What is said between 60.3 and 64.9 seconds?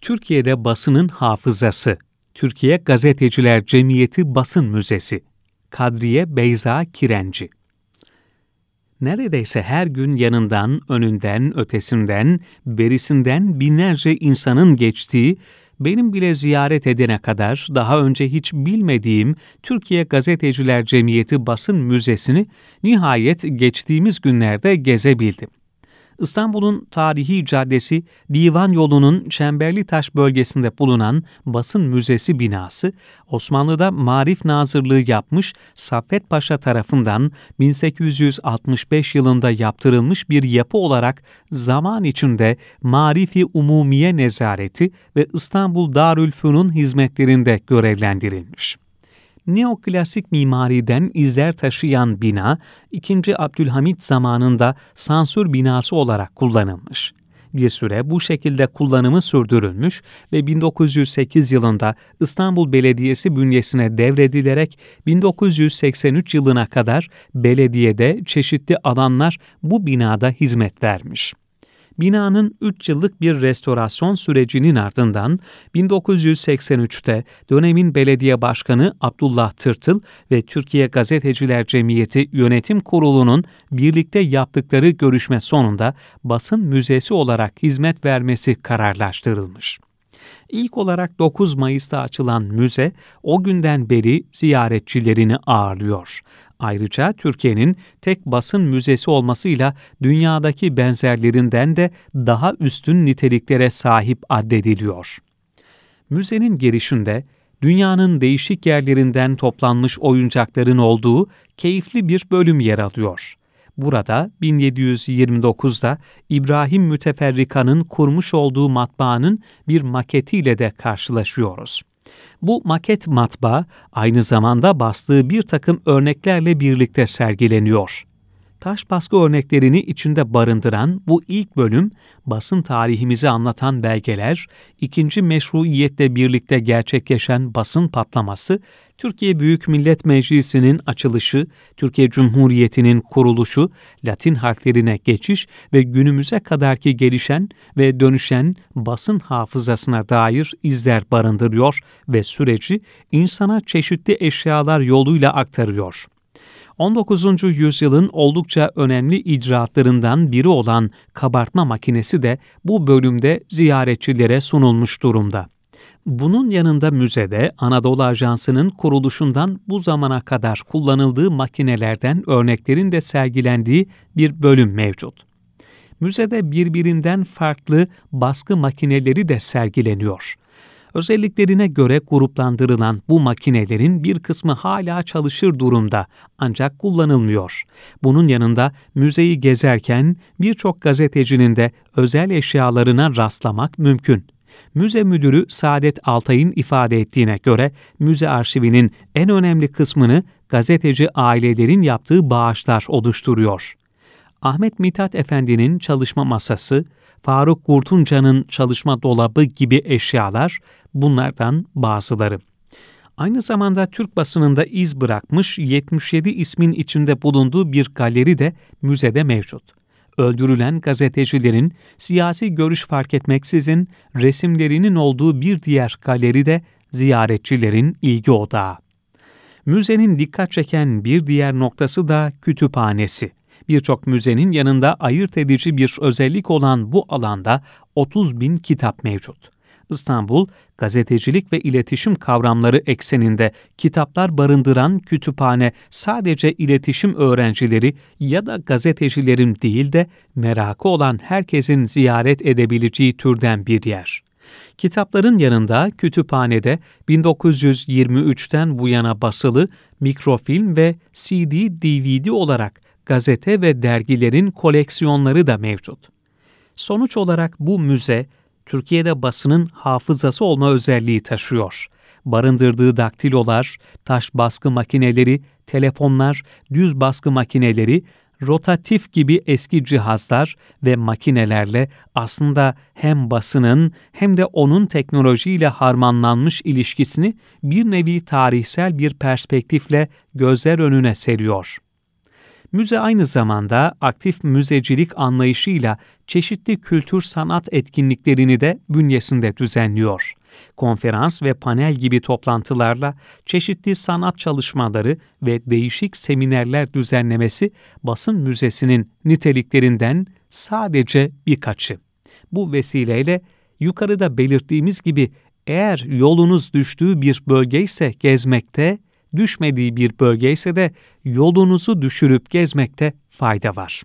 ve 1908 yılında İstanbul Belediyesi bünyesine devredilerek